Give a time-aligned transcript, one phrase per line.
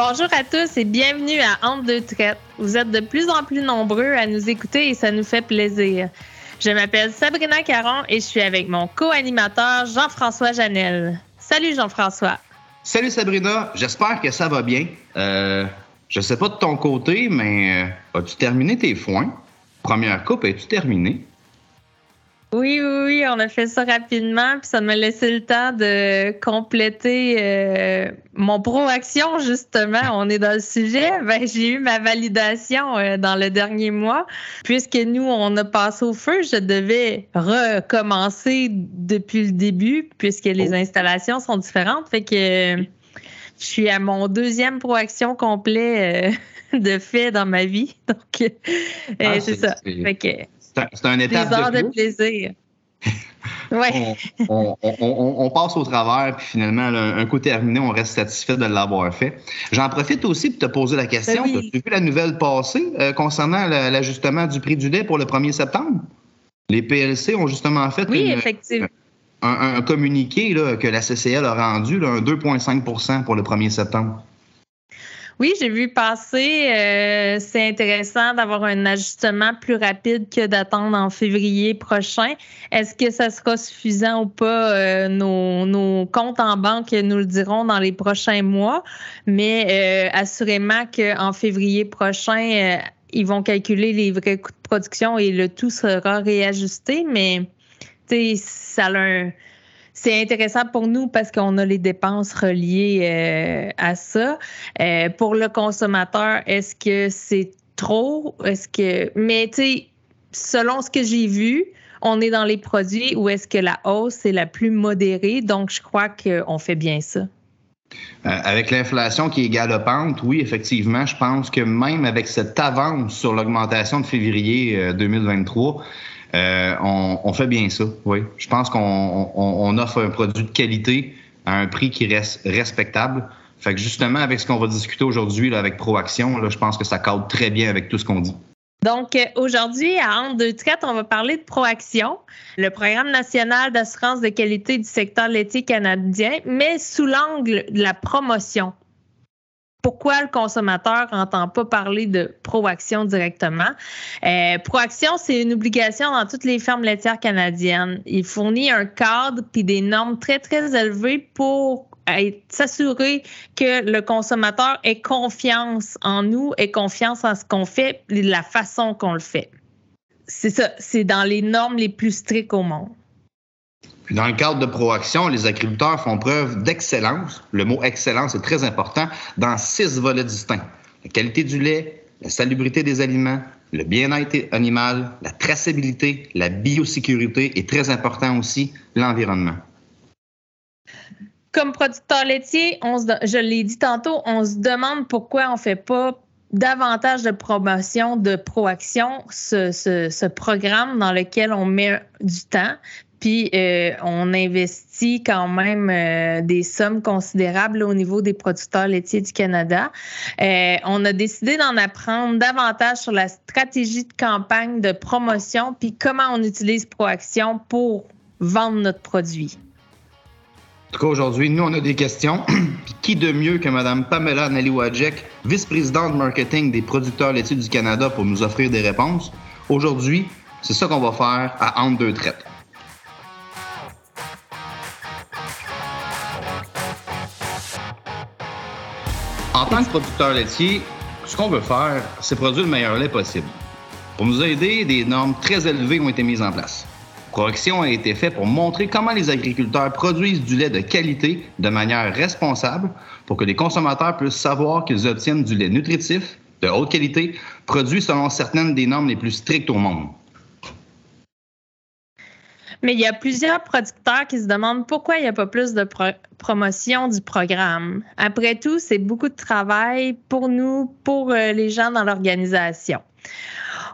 [0.00, 2.38] Bonjour à tous et bienvenue à Entre deux traites.
[2.56, 6.08] Vous êtes de plus en plus nombreux à nous écouter et ça nous fait plaisir.
[6.60, 11.18] Je m'appelle Sabrina Caron et je suis avec mon co-animateur Jean-François Janel.
[11.36, 12.38] Salut Jean-François.
[12.84, 14.86] Salut Sabrina, j'espère que ça va bien.
[15.16, 15.66] Euh,
[16.08, 19.34] je sais pas de ton côté, mais euh, as-tu terminé tes foins?
[19.82, 21.24] Première coupe, es-tu terminé?
[22.50, 26.32] Oui, oui, oui, on a fait ça rapidement, puis ça m'a laissé le temps de
[26.40, 30.00] compléter euh, mon pro-action, justement.
[30.14, 31.10] On est dans le sujet.
[31.28, 34.26] Ben, j'ai eu ma validation euh, dans le dernier mois.
[34.64, 40.70] Puisque nous, on a passé au feu, je devais recommencer depuis le début, puisque les
[40.70, 40.76] oh.
[40.76, 42.08] installations sont différentes.
[42.08, 42.76] Fait que
[43.58, 46.32] je suis à mon deuxième pro-action complet
[46.72, 47.94] euh, de fait dans ma vie.
[48.06, 48.52] Donc,
[49.20, 49.74] ah, c'est ça.
[49.84, 52.52] Fait que c'est un étape de, de plaisir.
[53.70, 54.16] ouais.
[54.48, 59.38] on, passe au travers, puis finalement, un coup terminé, on reste satisfait de l'avoir fait.
[59.72, 61.44] J'en profite aussi pour te poser la question.
[61.44, 65.18] Ben tu as vu la nouvelle passée euh, concernant l'ajustement du prix du lait pour
[65.18, 66.00] le 1er septembre?
[66.70, 68.06] Les PLC ont justement fait
[69.40, 74.22] un, communiqué que la CCL a rendu, un 2,5% pour le 1er septembre.
[75.40, 76.72] Oui, j'ai vu passer.
[76.74, 82.34] Euh, c'est intéressant d'avoir un ajustement plus rapide que d'attendre en février prochain.
[82.72, 84.74] Est-ce que ça sera suffisant ou pas?
[84.74, 88.82] Euh, nos, comptes en banque nous le diront dans les prochains mois.
[89.26, 92.80] Mais euh, assurément qu'en février prochain,
[93.12, 97.06] ils vont calculer les vrais coûts de production et le tout sera réajusté.
[97.08, 97.48] Mais
[98.36, 99.30] ça a un
[100.00, 104.38] c'est intéressant pour nous parce qu'on a les dépenses reliées euh, à ça.
[104.80, 108.36] Euh, pour le consommateur, est-ce que c'est trop?
[108.44, 109.10] Est-ce que.
[109.18, 109.86] Mais tu sais,
[110.30, 111.64] selon ce que j'ai vu,
[112.00, 115.40] on est dans les produits où est-ce que la hausse est la plus modérée.
[115.40, 117.20] Donc, je crois qu'on fait bien ça.
[117.20, 117.26] Euh,
[118.44, 123.32] avec l'inflation qui est galopante, oui, effectivement, je pense que même avec cette avance sur
[123.32, 125.82] l'augmentation de février 2023,
[126.34, 128.22] euh, on, fait bien ça, oui.
[128.36, 131.14] Je pense qu'on offre un produit de qualité
[131.46, 133.26] à un prix qui reste respectable.
[133.58, 136.98] Fait que justement, avec ce qu'on va discuter aujourd'hui avec Proaction, je pense que ça
[136.98, 138.34] cadre très bien avec tout ce qu'on dit.
[138.84, 142.18] Donc, euh, aujourd'hui, à Entre deux traites, on va parler de Proaction,
[142.56, 147.94] le programme national d'assurance de qualité du secteur laitier canadien, mais sous l'angle de la
[147.94, 148.72] promotion
[149.88, 153.70] pourquoi le consommateur n'entend pas parler de proaction directement?
[154.22, 158.02] Euh, proaction, c'est une obligation dans toutes les fermes laitières canadiennes.
[158.04, 161.88] Il fournit un cadre puis des normes très, très élevées pour
[162.50, 163.22] s'assurer
[163.56, 168.42] que le consommateur ait confiance en nous, ait confiance en ce qu'on fait et la
[168.42, 169.50] façon qu'on le fait.
[170.26, 172.90] C'est ça, c'est dans les normes les plus strictes au monde
[174.10, 177.42] dans le cadre de Proaction, les agriculteurs font preuve d'excellence.
[177.52, 180.64] Le mot excellence est très important dans six volets distincts.
[181.04, 183.40] La qualité du lait, la salubrité des aliments,
[183.72, 189.56] le bien-être animal, la traçabilité, la biosécurité et très important aussi, l'environnement.
[191.52, 196.18] Comme producteur laitier, je l'ai dit tantôt, on se demande pourquoi on ne fait pas
[196.52, 202.74] davantage de promotion de proaction, ce, programme dans lequel on met du temps.
[203.20, 209.20] Puis euh, on investit quand même euh, des sommes considérables au niveau des producteurs laitiers
[209.20, 209.90] du Canada.
[210.40, 215.94] Euh, on a décidé d'en apprendre davantage sur la stratégie de campagne de promotion puis
[215.94, 218.04] comment on utilise Proaction pour
[218.40, 219.58] vendre notre produit.
[220.88, 222.40] En tout cas, aujourd'hui, nous, on a des questions.
[223.02, 228.24] Qui de mieux que Mme Pamela Naliwajek, vice-présidente marketing des producteurs laitiers du Canada, pour
[228.24, 229.30] nous offrir des réponses?
[229.68, 230.26] Aujourd'hui,
[230.62, 232.42] c'est ça qu'on va faire à Entre deux traites.
[239.58, 240.82] En tant que producteur laitier,
[241.26, 243.48] ce qu'on veut faire, c'est produire le meilleur lait possible.
[244.16, 246.86] Pour nous aider, des normes très élevées ont été mises en place.
[247.32, 251.68] Proaction a été fait pour montrer comment les agriculteurs produisent du lait de qualité de
[251.70, 252.88] manière responsable
[253.26, 257.34] pour que les consommateurs puissent savoir qu'ils obtiennent du lait nutritif, de haute qualité,
[257.66, 260.06] produit selon certaines des normes les plus strictes au monde.
[262.82, 265.74] Mais il y a plusieurs producteurs qui se demandent pourquoi il n'y a pas plus
[265.74, 265.86] de
[266.38, 268.04] promotion du programme.
[268.16, 273.00] Après tout, c'est beaucoup de travail pour nous, pour euh, les gens dans l'organisation.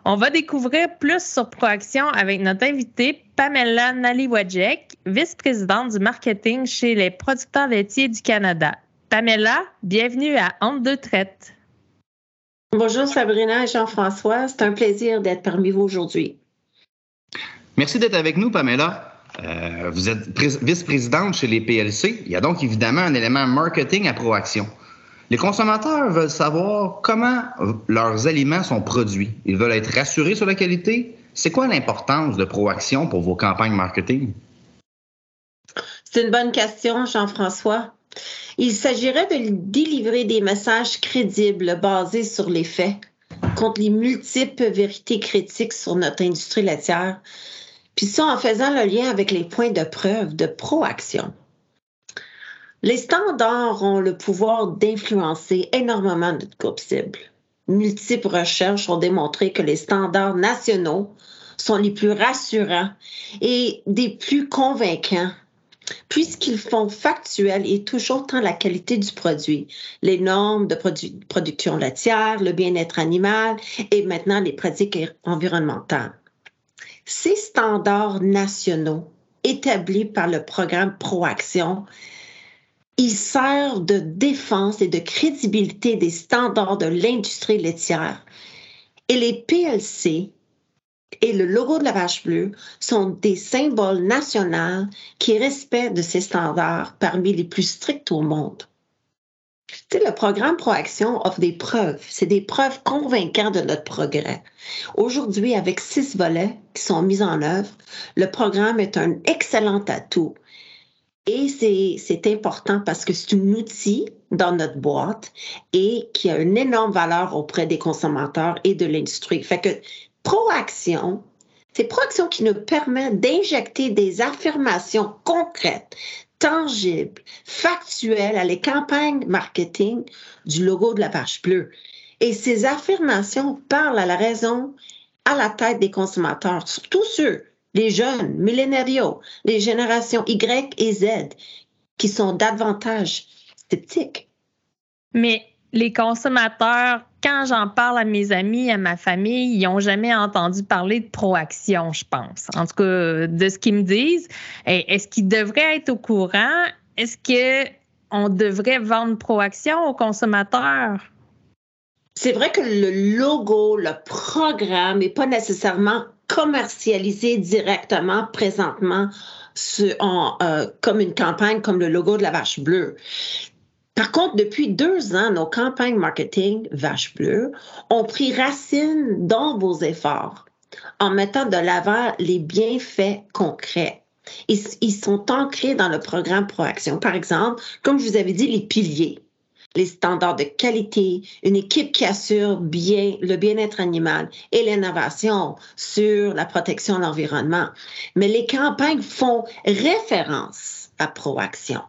[0.04, 6.94] On va découvrir plus sur Proaction avec notre invitée Pamela Naliwajek, vice-présidente du marketing chez
[6.94, 8.74] les producteurs laitiers du Canada.
[9.08, 11.54] Pamela, bienvenue à Entre deux traites.
[12.76, 16.36] Bonjour Sabrina et Jean-François, c'est un plaisir d'être parmi vous aujourd'hui.
[17.76, 19.12] Merci d'être avec nous, Pamela.
[19.42, 22.22] Euh, vous êtes vice-présidente chez les PLC.
[22.24, 24.66] Il y a donc évidemment un élément marketing à Proaction.
[25.30, 27.42] Les consommateurs veulent savoir comment
[27.88, 29.32] leurs aliments sont produits.
[29.44, 31.16] Ils veulent être rassurés sur la qualité.
[31.32, 34.32] C'est quoi l'importance de Proaction pour vos campagnes marketing?
[36.04, 37.92] C'est une bonne question, Jean-François.
[38.56, 42.94] Il s'agirait de délivrer des messages crédibles basés sur les faits
[43.56, 47.20] contre les multiples vérités critiques sur notre industrie laitière,
[47.94, 51.32] puis ça en faisant le lien avec les points de preuve de proaction.
[52.82, 57.18] Les standards ont le pouvoir d'influencer énormément notre groupe cible.
[57.66, 61.14] Multiples recherches ont démontré que les standards nationaux
[61.56, 62.90] sont les plus rassurants
[63.40, 65.30] et des plus convaincants
[66.08, 69.68] puisqu'ils font factuel et toujours tant la qualité du produit,
[70.02, 70.76] les normes de
[71.28, 73.56] production laitière, le bien-être animal
[73.90, 76.12] et maintenant les pratiques environnementales.
[77.06, 79.12] Ces standards nationaux
[79.42, 81.84] établis par le programme Proaction,
[82.96, 88.24] ils servent de défense et de crédibilité des standards de l'industrie laitière.
[89.08, 90.32] Et les PLC
[91.20, 94.86] et le logo de la vache bleue sont des symboles nationaux
[95.18, 98.62] qui respectent de ces standards parmi les plus stricts au monde.
[99.92, 102.04] Le programme Proaction offre des preuves.
[102.08, 104.42] C'est des preuves convaincantes de notre progrès.
[104.96, 107.70] Aujourd'hui, avec six volets qui sont mis en œuvre,
[108.16, 110.34] le programme est un excellent atout.
[111.26, 115.32] Et c'est important parce que c'est un outil dans notre boîte
[115.72, 119.42] et qui a une énorme valeur auprès des consommateurs et de l'industrie.
[119.42, 119.80] Fait que
[120.22, 121.22] proaction,
[121.72, 125.96] c'est proaction qui nous permet d'injecter des affirmations concrètes,
[126.38, 130.04] tangibles, factuelles à les campagnes marketing
[130.46, 131.70] du logo de la page bleue.
[132.20, 134.74] Et ces affirmations parlent à la raison,
[135.24, 137.44] à la tête des consommateurs, surtout ceux,
[137.74, 141.34] les jeunes, millénarios, les générations Y et Z,
[141.98, 143.26] qui sont davantage
[143.68, 144.28] sceptiques.
[145.12, 150.14] Mais les consommateurs, quand j'en parle à mes amis, à ma famille, ils n'ont jamais
[150.14, 152.46] entendu parler de proaction, je pense.
[152.54, 154.28] En tout cas, de ce qu'ils me disent.
[154.66, 156.64] Est-ce qu'ils devraient être au courant?
[156.96, 161.00] Est-ce qu'on devrait vendre proaction aux consommateurs?
[162.16, 169.08] C'est vrai que le logo, le programme n'est pas nécessairement commercialisé directement présentement
[170.42, 172.96] euh, comme une campagne comme le logo de la vache bleue.
[173.94, 177.52] Par contre, depuis deux ans, nos campagnes marketing Vache Bleue
[177.90, 180.46] ont pris racine dans vos efforts
[180.98, 184.02] en mettant de l'avant les bienfaits concrets.
[184.48, 186.98] Ils, ils, sont ancrés dans le programme Proaction.
[186.98, 189.20] Par exemple, comme je vous avais dit, les piliers,
[189.76, 196.34] les standards de qualité, une équipe qui assure bien le bien-être animal et l'innovation sur
[196.34, 197.68] la protection de l'environnement.
[198.16, 201.82] Mais les campagnes font référence à Proaction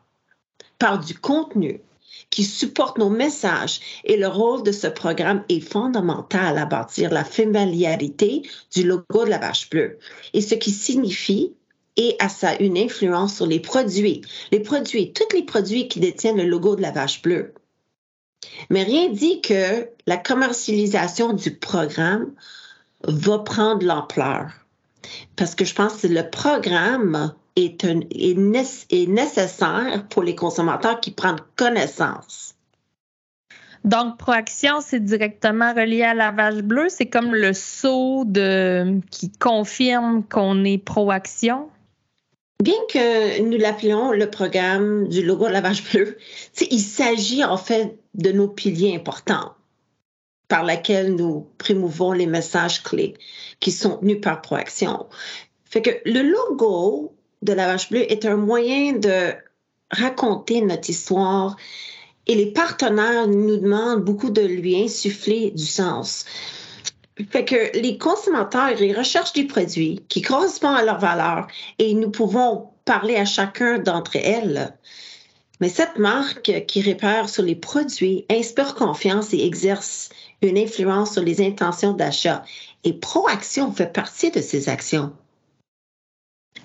[0.77, 1.81] par du contenu,
[2.29, 7.23] qui supporte nos messages et le rôle de ce programme est fondamental à bâtir la
[7.23, 8.43] familiarité
[8.73, 9.97] du logo de la vache bleue.
[10.33, 11.53] Et ce qui signifie
[11.97, 16.37] et a ça une influence sur les produits, les produits, tous les produits qui détiennent
[16.37, 17.53] le logo de la vache bleue.
[18.69, 22.33] Mais rien dit que la commercialisation du programme
[23.03, 24.51] va prendre l'ampleur.
[25.35, 31.41] Parce que je pense que le programme est, est, nécessaire pour les consommateurs qui prennent
[31.55, 32.55] connaissance.
[33.83, 36.87] Donc, Proaction, c'est directement relié à la vache bleue.
[36.89, 41.69] C'est comme le saut de, qui confirme qu'on est Proaction.
[42.63, 46.17] Bien que nous l'appelions le programme du logo de la vache bleue,
[46.71, 49.53] il s'agit en fait de nos piliers importants
[50.47, 53.15] par lesquels nous primouvons les messages clés
[53.59, 55.05] qui sont tenus par Proaction.
[55.65, 59.33] Fait que le logo de la vache bleue est un moyen de
[59.91, 61.55] raconter notre histoire
[62.27, 66.25] et les partenaires nous demandent beaucoup de lui insuffler du sens.
[67.29, 71.47] Fait que les consommateurs, ils recherchent des produits qui correspondent à leurs valeurs
[71.79, 74.75] et nous pouvons parler à chacun d'entre elles.
[75.61, 80.09] Mais cette marque qui répare sur les produits inspire confiance et exerce
[80.41, 82.43] une influence sur les intentions d'achat.
[82.83, 85.13] Et Proaction fait partie de ces actions.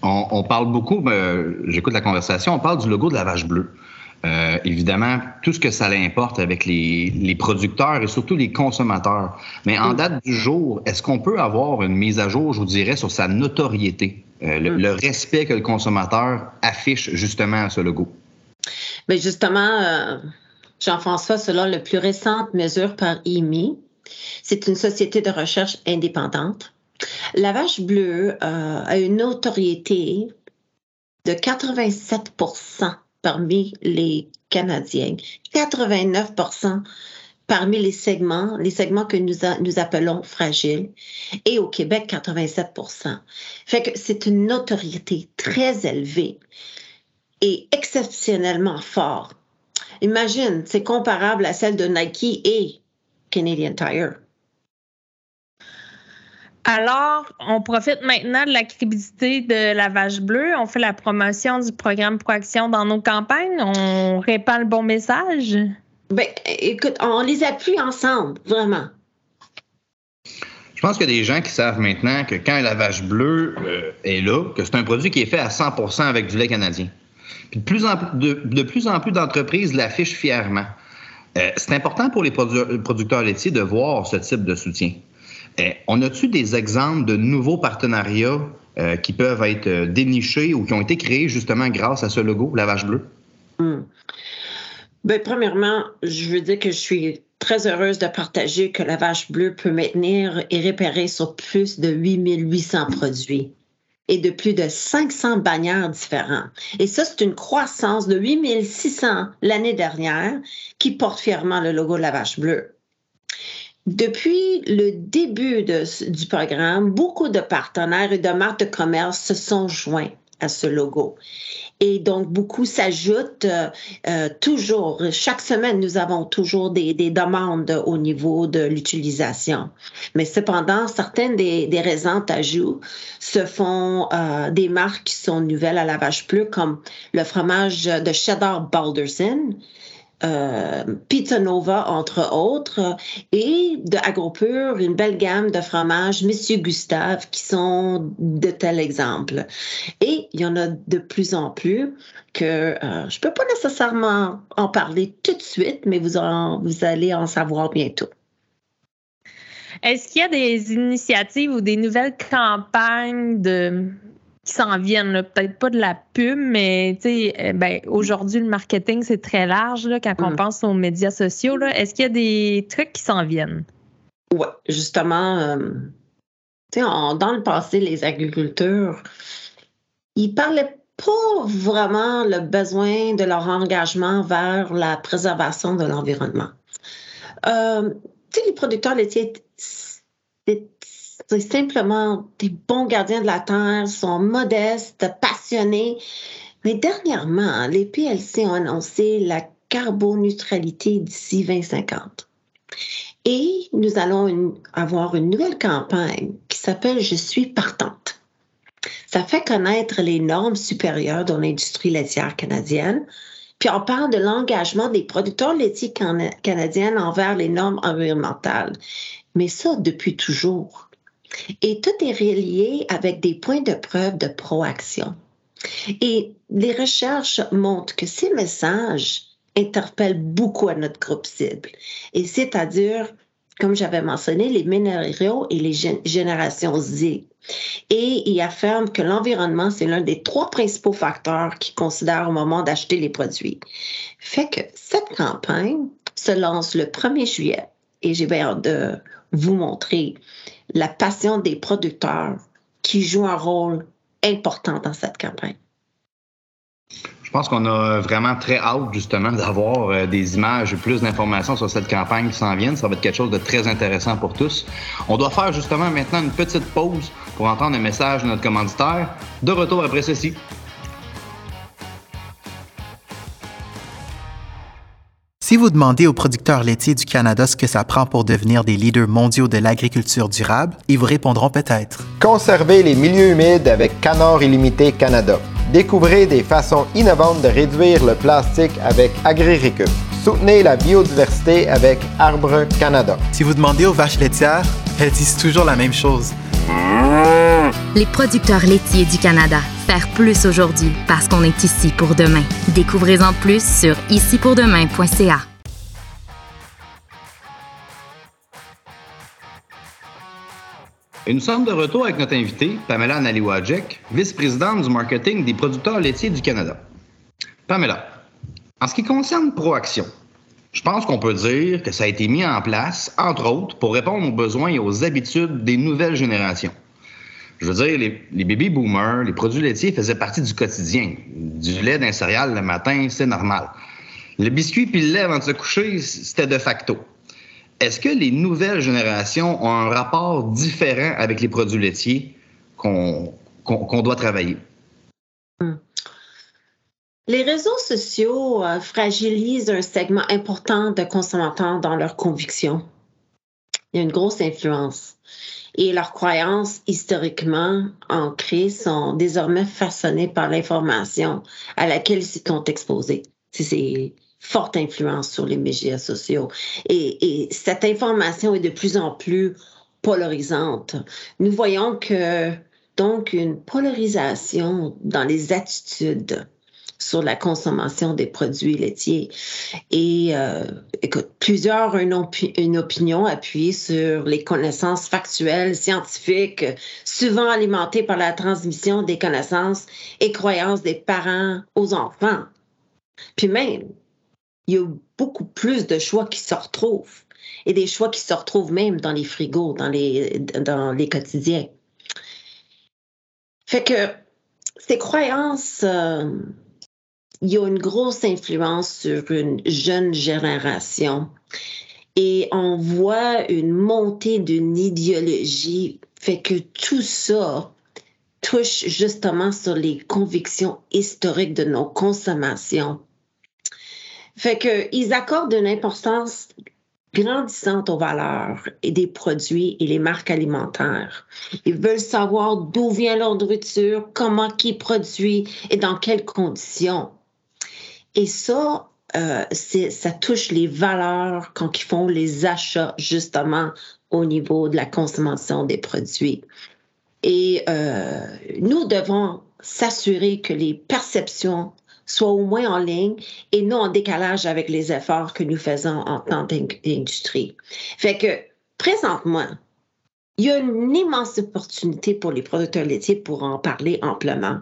[0.02, 3.70] On, parle beaucoup, ben, j'écoute la conversation, on parle du logo de la vache bleue.
[4.26, 9.38] Euh, évidemment, tout ce que ça importe avec les, producteurs et surtout les consommateurs.
[9.64, 12.66] Mais en date du jour, est-ce qu'on peut avoir une mise à jour, je vous
[12.66, 18.08] dirais, sur sa notoriété, euh, le, respect que le consommateur affiche justement à ce logo?
[19.08, 20.18] Mais ben, justement, euh,
[20.80, 23.78] Jean-François, selon la plus récente mesure par IMI,
[24.42, 26.74] c'est une société de recherche indépendante
[27.34, 30.28] la vache bleue euh, a une notoriété
[31.24, 35.16] de 87% parmi les Canadiens,
[35.54, 36.82] 89%
[37.46, 40.90] parmi les segments, les segments que nous, appelons fragiles,
[41.44, 43.18] et au Québec, 87%
[43.66, 46.38] Fait que c'est une notoriété très élevée
[47.40, 49.34] et exceptionnellement fort.
[50.00, 52.80] Imagine, c'est comparable à celle de Nike et
[53.30, 54.14] Canadian Tire.
[56.64, 60.52] Alors, on profite maintenant de la crédibilité de la vache bleue.
[60.58, 63.60] On fait la promotion du programme Proaction dans nos campagnes.
[63.60, 65.56] On répand le bon message.
[66.10, 68.88] Ben, écoute, on les appuie ensemble, vraiment.
[70.74, 73.54] Je pense qu'il y a des gens qui savent maintenant que quand la vache bleue
[73.64, 76.48] euh, est là, que c'est un produit qui est fait à 100% avec du lait
[76.48, 76.88] canadien.
[77.50, 80.64] Puis de plus en plus, de, plus, en plus d'entreprises l'affichent fièrement.
[81.38, 84.92] Euh, c'est important pour les producteurs laitiers de voir ce type de soutien.
[85.60, 88.40] Euh, on a-tu des exemples de nouveaux partenariats
[89.02, 92.64] qui peuvent être dénichés ou qui ont été créés justement grâce à ce logo, la
[92.64, 93.04] vache bleue?
[93.58, 93.80] Hmm.
[95.04, 99.32] Bien, premièrement, je veux dire que je suis très heureuse de partager que la vache
[99.32, 103.52] bleue peut maintenir et repérer sur plus de 8800 produits
[104.08, 106.44] et de plus de 500 bannières différents.
[106.78, 110.38] Et ça, c'est une croissance de 8600 l'année dernière
[110.78, 112.74] qui porte fièrement le logo de la vache bleue.
[113.86, 119.68] Depuis le début du programme, beaucoup de partenaires et de marques de commerce se sont
[119.68, 120.10] joints
[120.40, 121.16] à ce logo.
[121.80, 123.68] Et donc, beaucoup s'ajoutent euh,
[124.06, 125.00] euh, toujours.
[125.10, 129.70] Chaque semaine, nous avons toujours des, demandes au niveau de l'utilisation.
[130.14, 132.80] Mais cependant, certaines des, des récents ajouts
[133.18, 136.80] se font euh, des marques qui sont nouvelles à la vache bleue, comme
[137.14, 139.54] le fromage de cheddar Balderson,
[140.24, 142.96] euh, Pizza Nova, entre autres,
[143.32, 149.46] et de AgroPure, une belle gamme de fromages Monsieur Gustave, qui sont de tels exemples.
[150.00, 151.94] Et il y en a de plus en plus
[152.32, 156.18] que euh, je ne peux pas nécessairement en parler tout de suite, mais vous,
[156.62, 158.08] vous allez en savoir bientôt.
[159.82, 163.90] Est-ce qu'il y a des initiatives ou des nouvelles campagnes de
[164.44, 165.22] qui s'en viennent.
[165.34, 170.00] Peut-être pas de la pub, mais euh, ben, aujourd'hui, le marketing, c'est très large là,
[170.00, 170.36] quand on mm.
[170.36, 171.58] pense aux médias sociaux.
[171.60, 173.64] Est-ce qu'il y a des trucs qui s'en viennent?
[174.32, 175.58] Oui, justement, euh,
[176.74, 179.02] dans le passé, les agriculteurs,
[180.16, 186.50] ils parlaient pas vraiment le besoin de leur engagement vers la préservation de l'environnement.
[187.46, 187.90] Euh,
[188.46, 190.68] les producteurs laitiers, c'est
[191.38, 195.98] simplement des bons gardiens de la terre, sont modestes, passionnés.
[196.64, 202.28] Mais dernièrement, les PLC ont annoncé la carboneutralité d'ici 2050.
[203.24, 208.20] Et nous allons avoir une nouvelle campagne qui s'appelle Je suis partante.
[209.06, 213.06] Ça fait connaître les normes supérieures dans l'industrie laitière canadienne.
[213.58, 215.92] Puis on parle de l'engagement des producteurs laitiers
[216.42, 218.72] canadiens envers les normes environnementales.
[219.34, 220.89] Mais ça, depuis toujours.
[221.62, 225.14] Et tout est relié avec des points de preuve de proaction.
[226.00, 229.22] Et les recherches montrent que ces messages
[229.56, 231.70] interpellent beaucoup à notre groupe cible.
[232.14, 233.08] Et c'est-à-dire,
[233.58, 235.72] comme j'avais mentionné, les minéraux et les
[236.04, 237.04] générations Z.
[237.90, 242.62] Et ils affirment que l'environnement, c'est l'un des trois principaux facteurs qu'ils considèrent au moment
[242.62, 243.60] d'acheter les produits.
[244.18, 247.66] Fait que cette campagne se lance le 1er juillet
[248.02, 248.98] et j'ai bien hâte de
[249.32, 250.14] vous montrer
[250.74, 252.36] la passion des producteurs
[252.82, 253.86] qui joue un rôle
[254.24, 255.56] important dans cette campagne.
[257.30, 261.70] Je pense qu'on a vraiment très hâte justement d'avoir euh, des images plus d'informations sur
[261.70, 262.74] cette campagne qui s'en vient.
[262.74, 264.66] Ça va être quelque chose de très intéressant pour tous.
[265.08, 269.10] On doit faire justement maintenant une petite pause pour entendre un message de notre commanditaire.
[269.44, 270.34] De retour après ceci.
[275.50, 278.76] Si vous demandez aux producteurs laitiers du Canada ce que ça prend pour devenir des
[278.76, 282.04] leaders mondiaux de l'agriculture durable, ils vous répondront peut-être.
[282.20, 285.40] Conservez les milieux humides avec Canard Illimité Canada.
[285.72, 289.90] Découvrez des façons innovantes de réduire le plastique avec AgriRécup.
[290.22, 293.18] Soutenez la biodiversité avec Arbre Canada.
[293.32, 294.62] Si vous demandez aux vaches laitières,
[295.00, 296.32] elles disent toujours la même chose.
[297.94, 299.60] Les producteurs laitiers du Canada.
[299.86, 302.42] Faire plus aujourd'hui parce qu'on est ici pour demain.
[302.74, 305.40] Découvrez-en plus sur icipourdemain.ca.
[311.26, 316.00] Et nous sommes de retour avec notre invitée, Pamela Naliwajek, vice-présidente du marketing des producteurs
[316.00, 316.76] laitiers du Canada.
[317.66, 318.06] Pamela,
[318.80, 320.06] en ce qui concerne Proaction,
[320.72, 323.94] je pense qu'on peut dire que ça a été mis en place, entre autres, pour
[323.94, 326.72] répondre aux besoins et aux habitudes des nouvelles générations.
[327.60, 327.98] Je veux dire,
[328.32, 331.14] les, baby boomers, les produits laitiers faisaient partie du quotidien.
[331.28, 333.68] Du lait d'un céréal le matin, c'est normal.
[334.38, 336.96] Le biscuit puis le lait avant de se coucher, c'était de facto.
[337.78, 342.34] Est-ce que les nouvelles générations ont un rapport différent avec les produits laitiers
[342.76, 343.34] qu'on
[344.02, 344.56] doit travailler?
[345.60, 345.74] Hmm.
[347.26, 352.82] Les réseaux sociaux euh, fragilisent un segment important de consommateurs dans leurs convictions.
[353.92, 355.16] Il y a une grosse influence.
[355.76, 361.42] Et leurs croyances historiquement ancrées sont désormais façonnées par l'information
[361.76, 363.22] à laquelle ils sont exposés.
[363.52, 366.48] C'est forte influence sur les médias sociaux.
[366.88, 369.54] Et, et, cette information est de plus en plus
[370.02, 370.96] polarisante.
[371.38, 372.52] Nous voyons que
[372.96, 376.46] donc une polarisation dans les attitudes
[377.00, 379.30] sur la consommation des produits laitiers.
[379.90, 380.64] Et euh,
[381.02, 382.26] écoute, plusieurs ont une,
[382.56, 386.64] une, opinion appuyée sur les connaissances factuelles, scientifiques,
[387.04, 389.86] souvent alimentées par la transmission des connaissances
[390.20, 392.44] et croyances des parents aux enfants.
[393.36, 393.88] Puis même,
[394.66, 394.86] il y a
[395.18, 397.24] beaucoup plus de choix qui se retrouvent
[397.66, 401.66] et des choix qui se retrouvent même dans les frigos, dans les, dans les quotidiens.
[403.66, 404.08] Fait que
[404.76, 406.30] ces croyances, euh,
[407.42, 411.28] il y a une grosse influence sur une jeune génération
[412.16, 417.72] et on voit une montée d'une idéologie, fait que tout ça
[418.40, 423.00] touche justement sur les convictions historiques de nos consommations
[424.40, 426.48] fait qu'ils accordent une importance
[427.12, 431.26] grandissante aux valeurs et des produits et les marques alimentaires.
[431.66, 437.10] Ils veulent savoir d'où vient leur nourriture, comment qui produit et dans quelles conditions.
[438.14, 443.70] Et ça, euh, ça touche les valeurs quand ils font les achats justement
[444.10, 446.42] au niveau de la consommation des produits.
[447.22, 448.26] Et euh,
[448.60, 451.72] nous devons s'assurer que les perceptions
[452.06, 453.16] soit au moins en ligne
[453.52, 457.56] et non en décalage avec les efforts que nous faisons en tant qu'industrie.
[457.98, 458.38] Fait que
[458.78, 459.46] présentement,
[460.36, 464.60] il y a une immense opportunité pour les producteurs laitiers pour en parler amplement.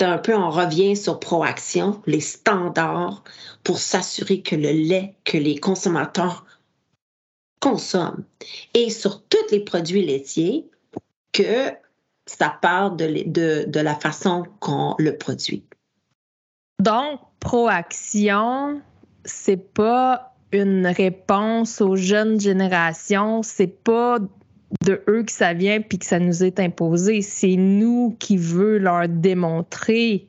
[0.00, 3.22] Un peu, on revient sur Proaction, les standards
[3.62, 6.44] pour s'assurer que le lait que les consommateurs
[7.60, 8.24] consomment
[8.74, 10.68] et sur tous les produits laitiers,
[11.32, 11.70] que
[12.26, 15.64] ça part de, de, de la façon qu'on le produit.
[16.80, 18.82] Donc, proaction,
[19.24, 24.18] c'est pas une réponse aux jeunes générations, c'est pas
[24.84, 28.78] de eux que ça vient puis que ça nous est imposé, c'est nous qui veut
[28.78, 30.28] leur démontrer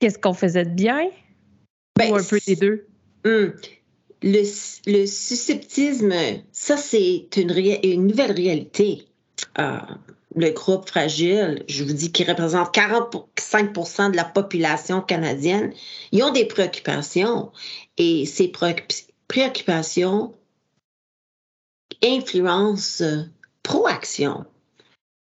[0.00, 1.08] qu'est-ce qu'on faisait de bien
[1.96, 2.86] ben, ou un peu des deux.
[3.24, 3.52] Hmm.
[4.22, 4.42] Le,
[4.86, 6.12] le, susceptisme,
[6.52, 7.50] ça c'est une,
[7.82, 9.06] une, nouvelle réalité.
[9.58, 9.78] Euh,
[10.34, 15.72] le groupe fragile, je vous dis, qui représente 45% de la population canadienne,
[16.12, 17.52] ils ont des préoccupations.
[17.98, 18.50] Et ces
[19.28, 20.34] préoccupations
[22.04, 23.22] influencent euh,
[23.62, 24.44] proaction.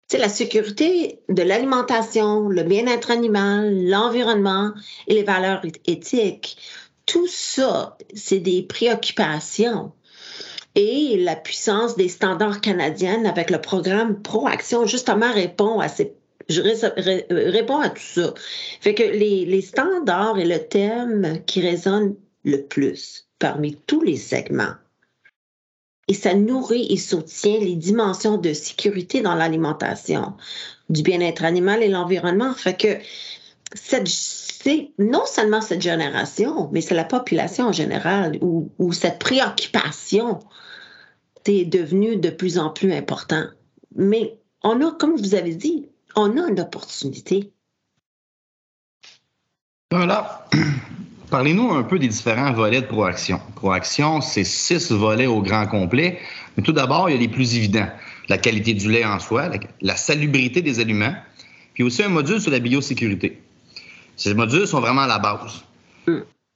[0.09, 4.73] C'est la sécurité de l'alimentation, le bien-être animal, l'environnement
[5.09, 6.57] et les valeurs éthiques.
[7.07, 9.93] Tout ça, c'est des préoccupations
[10.77, 16.15] et la puissance des standards canadiens avec le programme Proaction justement répond à ces
[16.49, 18.35] je réponds à tout ça.
[18.81, 24.17] Fait que les, les standards et le thème qui résonnent le plus parmi tous les
[24.17, 24.75] segments.
[26.09, 30.35] Et ça nourrit et soutient les dimensions de sécurité dans l'alimentation,
[30.88, 32.55] du bien-être animal et l'environnement.
[32.55, 32.99] Fait que
[33.75, 40.38] c'est non seulement cette génération, mais c'est la population en général où, où cette préoccupation
[41.45, 43.45] est devenu de plus en plus important.
[43.95, 47.53] Mais on a, comme vous avez dit, on a une opportunité.
[49.90, 50.49] Voilà.
[51.31, 53.41] Parlez-nous un peu des différents volets de Proaction.
[53.57, 56.19] Proaction, c'est six volets au grand complet.
[56.57, 57.89] Mais tout d'abord, il y a les plus évidents.
[58.29, 61.15] La qualité du lait en soi, la salubrité des aliments,
[61.75, 63.41] puis aussi un module sur la biosécurité.
[64.17, 65.65] Ces modules sont vraiment la base.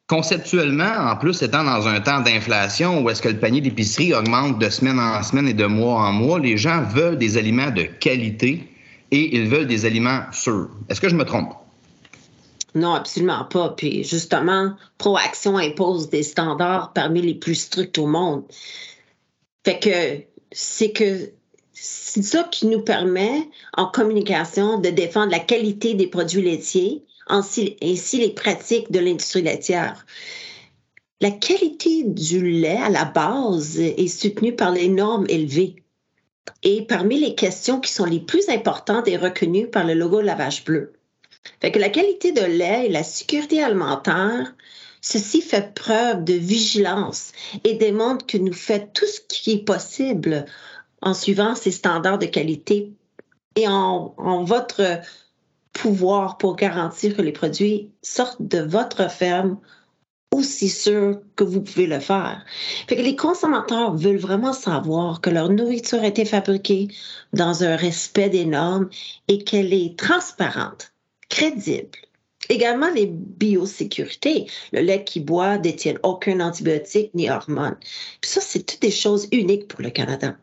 [0.07, 4.59] Conceptuellement, en plus, étant dans un temps d'inflation où est-ce que le panier d'épicerie augmente
[4.59, 7.83] de semaine en semaine et de mois en mois, les gens veulent des aliments de
[7.83, 8.69] qualité
[9.11, 10.71] et ils veulent des aliments sûrs.
[10.89, 11.53] Est-ce que je me trompe?
[12.75, 13.71] Non, absolument pas.
[13.71, 18.45] Puis justement, Proaction impose des standards parmi les plus stricts au monde.
[19.65, 21.33] Fait que c'est que
[21.73, 27.77] c'est ça qui nous permet, en communication, de défendre la qualité des produits laitiers, ainsi,
[27.81, 30.05] les pratiques de l'industrie laitière.
[31.21, 35.77] La qualité du lait à la base est soutenue par les normes élevées.
[36.63, 40.65] et parmi les questions qui sont les plus importantes est reconnue par le logo lavage
[40.65, 40.93] bleu.
[41.61, 44.55] Fait que la qualité de lait et la sécurité alimentaire,
[45.01, 47.33] ceci fait preuve de vigilance
[47.65, 50.45] et démontre que nous faisons tout ce qui est possible
[51.03, 52.93] en suivant ces standards de qualité
[53.57, 55.01] et en, en votre
[55.73, 59.59] pouvoir pour garantir que les produits sortent de votre ferme
[60.33, 62.45] aussi sûr que vous pouvez le faire.
[62.87, 66.89] Fait que les consommateurs veulent vraiment savoir que leur nourriture a été fabriquée
[67.33, 68.89] dans un respect des normes
[69.27, 70.90] et qu'elle est transparente,
[71.41, 71.99] crédible.
[72.51, 74.47] Également les biosécurités.
[74.73, 77.79] Le lait qui boit détient aucun antibiotique ni hormone.
[78.21, 80.37] Puis ça, c'est toutes des choses uniques pour le Canada.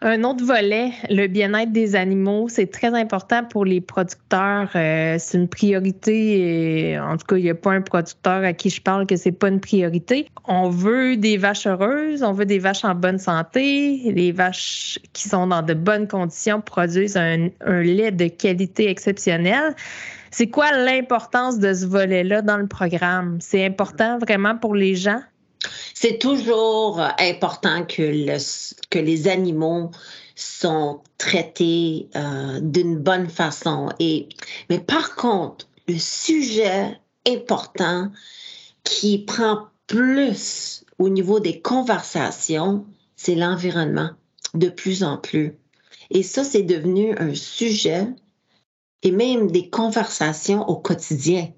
[0.00, 4.70] Un autre volet, le bien-être des animaux, c'est très important pour les producteurs.
[4.76, 6.96] Euh, c'est une priorité.
[7.00, 9.32] En tout cas, il n'y a pas un producteur à qui je parle que c'est
[9.32, 10.28] pas une priorité.
[10.46, 14.12] On veut des vaches heureuses, on veut des vaches en bonne santé.
[14.12, 19.74] Les vaches qui sont dans de bonnes conditions produisent un, un lait de qualité exceptionnelle.
[20.30, 23.38] C'est quoi l'importance de ce volet-là dans le programme?
[23.40, 25.20] C'est important vraiment pour les gens?
[25.94, 28.02] C'est toujours important que
[28.98, 29.90] les animaux
[30.38, 33.88] sont traités euh, d'une bonne façon.
[33.98, 34.28] Et,
[34.70, 38.12] mais par contre, le sujet important
[38.84, 44.10] qui prend plus au niveau des conversations, c'est l'environnement,
[44.54, 45.56] de plus en plus.
[46.10, 48.06] Et ça, c'est devenu un sujet
[49.02, 51.48] et même des conversations au quotidien.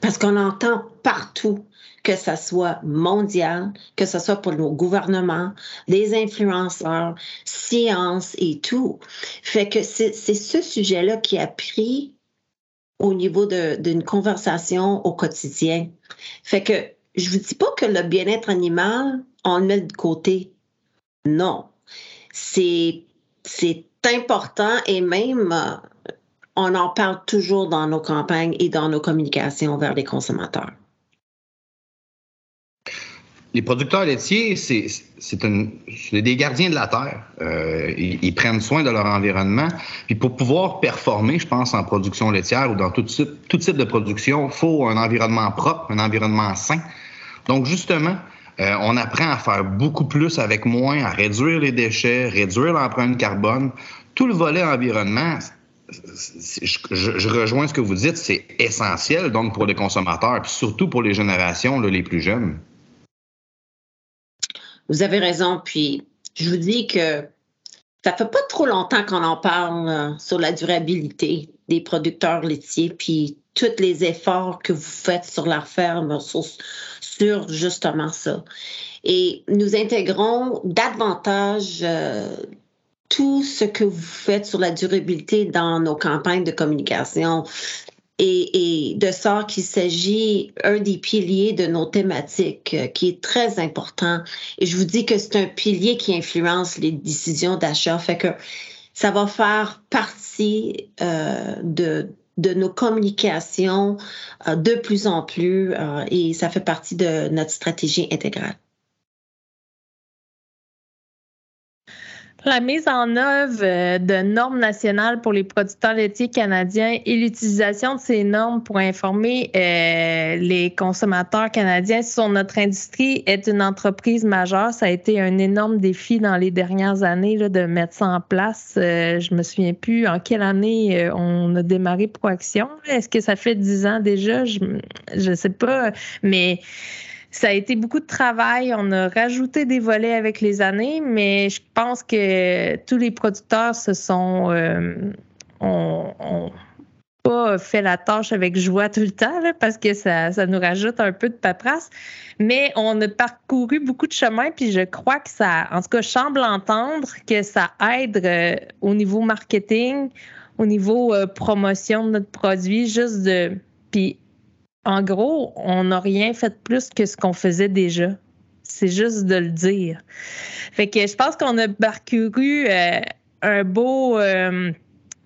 [0.00, 1.64] Parce qu'on entend partout
[2.06, 5.52] que ça soit mondial, que ce soit pour nos gouvernements,
[5.88, 9.00] les influenceurs, science et tout.
[9.42, 12.14] Fait que c'est ce sujet-là qui a pris
[13.00, 15.88] au niveau d'une conversation au quotidien.
[16.44, 16.74] Fait que
[17.16, 20.52] je vous dis pas que le bien-être animal, on le met de côté.
[21.24, 21.64] Non.
[22.32, 23.02] C'est
[24.04, 26.12] important et même euh,
[26.54, 30.70] on en parle toujours dans nos campagnes et dans nos communications vers les consommateurs
[33.56, 35.42] les producteurs laitiers, c'est
[36.12, 37.22] des gardiens de la terre.
[37.40, 39.68] Euh, ils, prennent soin de leur environnement.
[40.04, 43.78] Puis pour pouvoir performer, je pense, en production laitière ou dans tout type, tout type
[43.78, 46.82] de production, il faut un environnement propre, un environnement sain.
[47.46, 48.16] Donc justement,
[48.60, 53.16] euh, on apprend à faire beaucoup plus avec moins, à réduire les déchets, réduire l'empreinte
[53.16, 53.70] carbone.
[54.14, 55.38] Tout le volet environnement,
[55.88, 61.02] je, rejoins ce que vous dites, c'est essentiel donc pour les consommateurs, puis surtout pour
[61.02, 62.58] les générations les plus jeunes.
[64.88, 65.60] Vous avez raison.
[65.64, 67.24] Puis, je vous dis que
[68.04, 72.90] ça fait pas trop longtemps qu'on en parle euh, sur la durabilité des producteurs laitiers,
[72.90, 78.44] puis tous les efforts que vous faites sur la ferme sur, justement ça.
[79.02, 82.36] Et nous intégrons davantage euh,
[83.08, 87.44] tout ce que vous faites sur la durabilité dans nos campagnes de communication,
[88.18, 93.58] et, de sorte qu'il s'agit un des piliers de nos thématiques euh, qui est très
[93.60, 94.22] important.
[94.58, 97.98] Et je vous dis que c'est un pilier qui influence les décisions d'achat.
[97.98, 98.28] Fait que
[98.94, 103.98] ça va faire partie euh, de, de nos communications
[104.48, 105.74] euh, de plus en plus
[106.10, 108.56] et ça fait partie de notre stratégie intégrale.
[112.46, 117.96] La mise en œuvre euh, de normes nationales pour les producteurs laitiers canadiens et l'utilisation
[117.96, 124.24] de ces normes pour informer euh, les consommateurs canadiens sur notre industrie est une entreprise
[124.24, 124.72] majeure.
[124.72, 128.20] Ça a été un énorme défi dans les dernières années là, de mettre ça en
[128.20, 128.74] place.
[128.76, 132.68] Euh, je me souviens plus en quelle année on a démarré Proaction.
[132.86, 134.44] Est-ce que ça fait dix ans déjà?
[134.44, 134.60] Je
[135.30, 135.90] ne sais pas,
[136.22, 136.60] mais
[137.30, 138.72] ça a été beaucoup de travail.
[138.76, 143.74] On a rajouté des volets avec les années, mais je pense que tous les producteurs
[143.74, 145.12] se sont euh,
[147.22, 151.00] pas fait la tâche avec joie tout le temps parce que ça, ça, nous rajoute
[151.00, 151.90] un peu de paperasse.
[152.38, 156.02] Mais on a parcouru beaucoup de chemin, puis je crois que ça, en tout cas,
[156.02, 160.10] je semble entendre que ça aide euh, au niveau marketing,
[160.58, 163.58] au niveau euh, promotion de notre produit, juste de.
[163.90, 164.18] Puis
[164.86, 168.10] en gros, on n'a rien fait plus que ce qu'on faisait déjà.
[168.62, 170.00] C'est juste de le dire.
[170.72, 173.00] Fait que je pense qu'on a parcouru euh,
[173.42, 174.18] un beau.
[174.18, 174.72] Euh,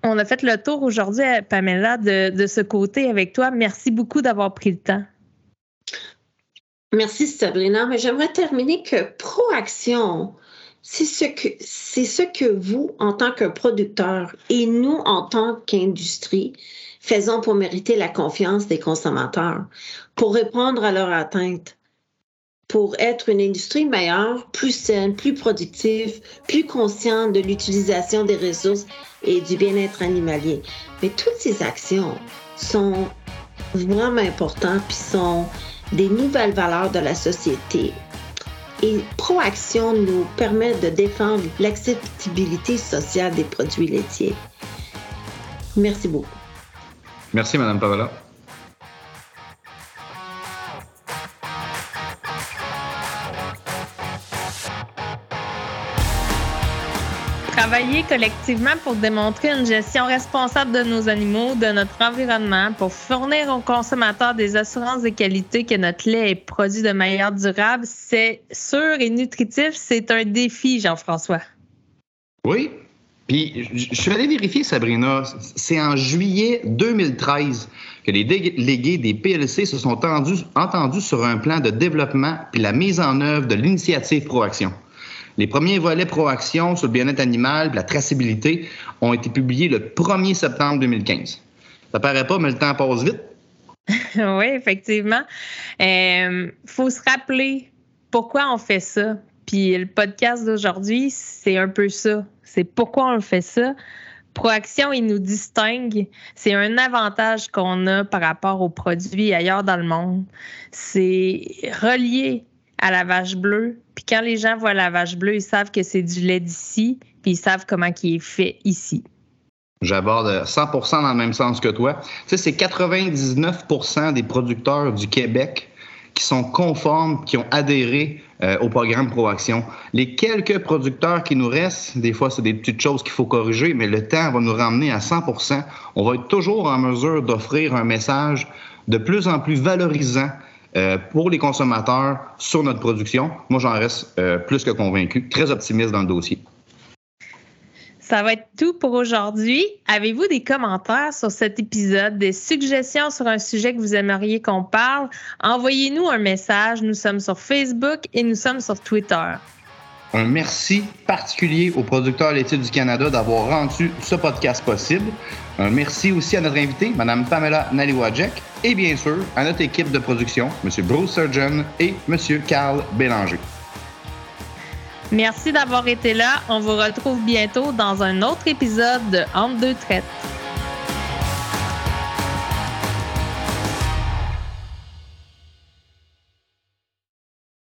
[0.03, 3.51] on a fait le tour aujourd'hui, Pamela, de, de, ce côté avec toi.
[3.51, 5.05] Merci beaucoup d'avoir pris le temps.
[6.94, 7.87] Merci, Sabrina.
[7.87, 10.35] Mais j'aimerais terminer que Proaction,
[10.83, 15.57] c'est ce que c'est ce que vous, en tant que producteur, et nous, en tant
[15.66, 16.55] qu'industrie,
[17.00, 19.64] faisons pour mériter la confiance des consommateurs,
[20.14, 21.76] pour répondre à leurs attentes.
[22.68, 28.86] pour être une industrie meilleure, plus saine, plus productive, plus consciente de l'utilisation des ressources
[29.24, 30.62] et du bien-être animalier.
[31.02, 32.14] Mais toutes ces actions
[32.56, 33.08] sont
[33.74, 35.46] vraiment importantes puis sont
[35.90, 37.92] des nouvelles valeurs de la société.
[38.84, 44.34] Et Proaction nous permet de défendre l'acceptabilité sociale des produits laitiers.
[45.76, 46.39] Merci beaucoup.
[47.32, 48.10] Merci, Madame Pavala.
[57.52, 63.48] Travailler collectivement pour démontrer une gestion responsable de nos animaux, de notre environnement, pour fournir
[63.54, 68.42] aux consommateurs des assurances de qualité que notre lait est produit de manière durable, c'est
[68.50, 71.42] sûr et nutritif, c'est un défi, Jean-François.
[72.44, 72.70] Oui.
[73.30, 75.22] Puis, je suis allé vérifier, Sabrina,
[75.54, 77.68] c'est en juillet 2013
[78.04, 82.72] que les délégués des PLC se sont entendus, sur un plan de développement puis la
[82.72, 84.72] mise en œuvre de l'initiative Proaction.
[85.38, 88.68] Les premiers volets Proaction sur le bien-être animal et la traçabilité
[89.00, 91.40] ont été publiés le 1er septembre 2015.
[91.92, 93.20] Ça paraît pas, mais le temps passe vite.
[94.16, 95.22] oui, effectivement.
[95.78, 97.70] Il euh, faut se rappeler
[98.10, 99.18] pourquoi on fait ça.
[99.46, 102.24] Puis le podcast d'aujourd'hui, c'est un peu ça.
[102.52, 103.74] C'est pourquoi on fait ça.
[104.34, 106.08] Proaction, il nous distingue.
[106.34, 110.24] C'est un avantage qu'on a par rapport aux produits ailleurs dans le monde.
[110.72, 111.42] C'est
[111.80, 112.44] relié
[112.78, 113.80] à la vache bleue.
[113.94, 116.98] Puis quand les gens voient la vache bleue, ils savent que c'est du lait d'ici,
[117.22, 119.04] puis ils savent comment il est fait ici.
[119.82, 122.00] J'aborde 100% dans le même sens que toi.
[122.26, 125.70] Tu sais, c'est 99% des producteurs du Québec
[126.14, 129.64] qui sont conformes, qui ont adhéré euh, au programme Proaction.
[129.92, 133.74] Les quelques producteurs qui nous restent, des fois, c'est des petites choses qu'il faut corriger,
[133.74, 135.24] mais le temps va nous ramener à 100
[135.96, 138.48] On va être toujours en mesure d'offrir un message
[138.88, 140.31] de plus en plus valorisant
[140.76, 143.31] euh, pour les consommateurs sur notre production.
[143.48, 146.38] Moi, j'en reste euh, plus que convaincu, très optimiste dans le dossier.
[148.11, 149.64] Ça va être tout pour aujourd'hui.
[149.87, 154.64] Avez-vous des commentaires sur cet épisode, des suggestions sur un sujet que vous aimeriez qu'on
[154.64, 155.09] parle?
[155.40, 156.83] Envoyez-nous un message.
[156.83, 159.35] Nous sommes sur Facebook et nous sommes sur Twitter.
[160.12, 165.12] Un merci particulier aux producteurs laitiers du Canada d'avoir rendu ce podcast possible.
[165.61, 168.33] Un merci aussi à notre invité, Mme Pamela Naliwajek,
[168.64, 170.70] et bien sûr à notre équipe de production, M.
[170.85, 172.16] Bruce Surgeon et M.
[172.44, 173.38] Carl Bélanger.
[175.12, 176.40] Merci d'avoir été là.
[176.49, 180.05] On vous retrouve bientôt dans un autre épisode de Entre deux traites.